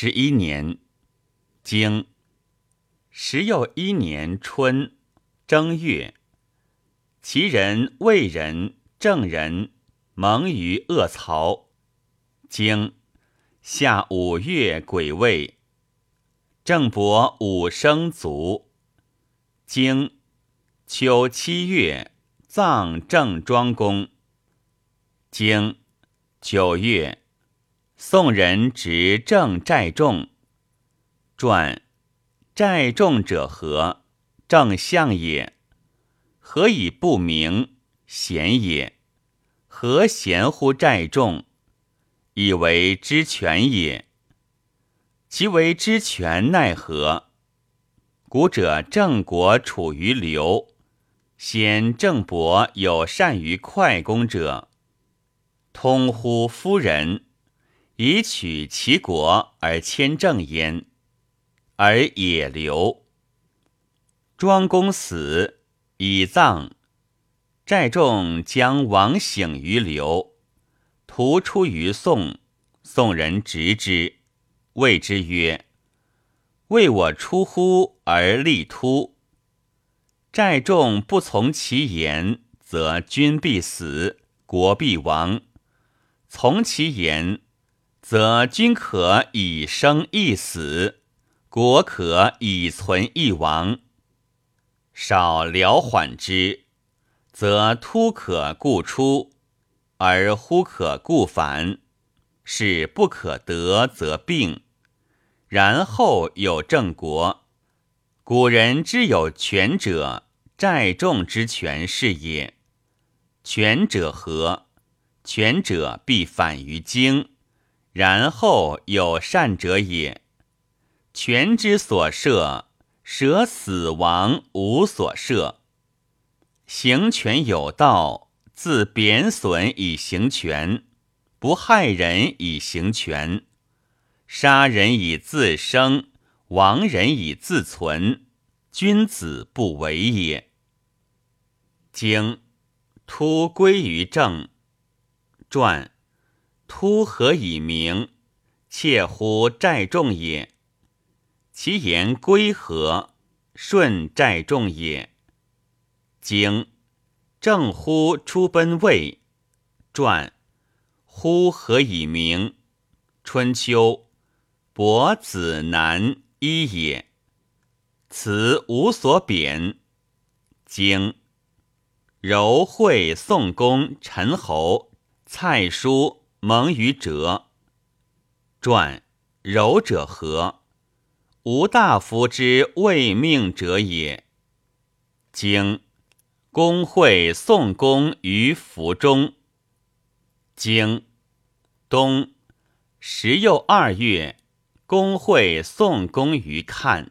[0.00, 0.78] 十一年，
[1.64, 2.06] 经
[3.10, 4.96] 时又一年春
[5.44, 6.14] 正月，
[7.20, 9.72] 其人魏人郑人
[10.14, 11.70] 蒙于恶曹。
[12.48, 12.94] 经
[13.60, 15.58] 夏五月癸未，
[16.62, 18.70] 郑伯五生卒。
[19.66, 20.12] 经
[20.86, 22.12] 秋七月，
[22.46, 24.08] 葬郑庄公。
[25.32, 25.76] 经
[26.40, 27.24] 九月。
[28.00, 30.28] 宋人执郑寨众
[31.36, 31.82] 传，
[32.54, 34.04] 寨众者何？
[34.46, 35.54] 正相也。
[36.38, 37.74] 何以不明？
[38.06, 39.00] 贤也。
[39.66, 41.44] 何贤乎寨众？
[42.34, 44.06] 以为知权也。
[45.28, 47.30] 其为知权奈何？
[48.28, 50.68] 古者郑国处于流，
[51.36, 54.68] 先郑伯有善于快攻者，
[55.72, 57.24] 通乎夫人。
[58.00, 60.84] 以取其国而迁政焉，
[61.74, 63.04] 而也流。
[64.36, 65.62] 庄公死，
[65.96, 66.76] 以葬。
[67.66, 70.34] 寨众将王醒于流，
[71.08, 72.38] 徒出于宋。
[72.84, 74.18] 宋人执之，
[74.74, 75.66] 谓之曰
[76.68, 79.16] ：“为我出乎而立突。”
[80.32, 85.40] 寨众不从其言，则君必死，国必亡；
[86.28, 87.40] 从其言。
[88.10, 91.00] 则君可以生亦死，
[91.50, 93.80] 国可以存亦亡。
[94.94, 96.64] 少疗缓之，
[97.30, 99.34] 则突可固出，
[99.98, 101.80] 而忽可固反。
[102.44, 104.62] 是不可得，则病。
[105.46, 107.44] 然后有正国。
[108.24, 110.22] 古人之有权者，
[110.56, 112.54] 债众之权是也。
[113.44, 114.64] 权者何？
[115.22, 117.28] 权者必反于经。
[117.92, 120.22] 然后有善者也，
[121.12, 122.66] 权之所设，
[123.02, 125.60] 舍死亡无所设。
[126.66, 130.84] 行权有道，自贬损以行权，
[131.38, 133.44] 不害人以行权。
[134.26, 136.10] 杀人以自生，
[136.48, 138.26] 亡人以自存，
[138.70, 140.50] 君子不为也。
[141.90, 142.42] 经
[143.06, 144.48] 突归于正
[145.48, 145.90] 传。
[146.68, 148.10] 突何以明？
[148.68, 150.50] 窃乎寨众也。
[151.50, 153.14] 其言归何？
[153.54, 155.10] 顺寨众也。
[156.20, 156.68] 经
[157.40, 159.18] 正乎出奔魏。
[159.92, 160.32] 传
[161.04, 162.54] 乎何以明？
[163.24, 164.06] 春秋
[164.72, 167.06] 伯子南一也。
[168.10, 169.78] 此无所贬。
[170.66, 171.14] 经
[172.20, 174.92] 柔会宋公陈侯
[175.24, 176.27] 蔡叔。
[176.40, 177.46] 蒙于哲
[178.60, 179.02] 传，
[179.42, 180.60] 柔者何？
[181.42, 184.24] 吾大夫之未命者也。
[185.32, 185.80] 经
[186.52, 189.34] 公会宋公于府中。
[190.54, 191.06] 经
[191.88, 192.30] 冬
[193.00, 194.36] 十又二月，
[194.86, 197.10] 公会宋公于看。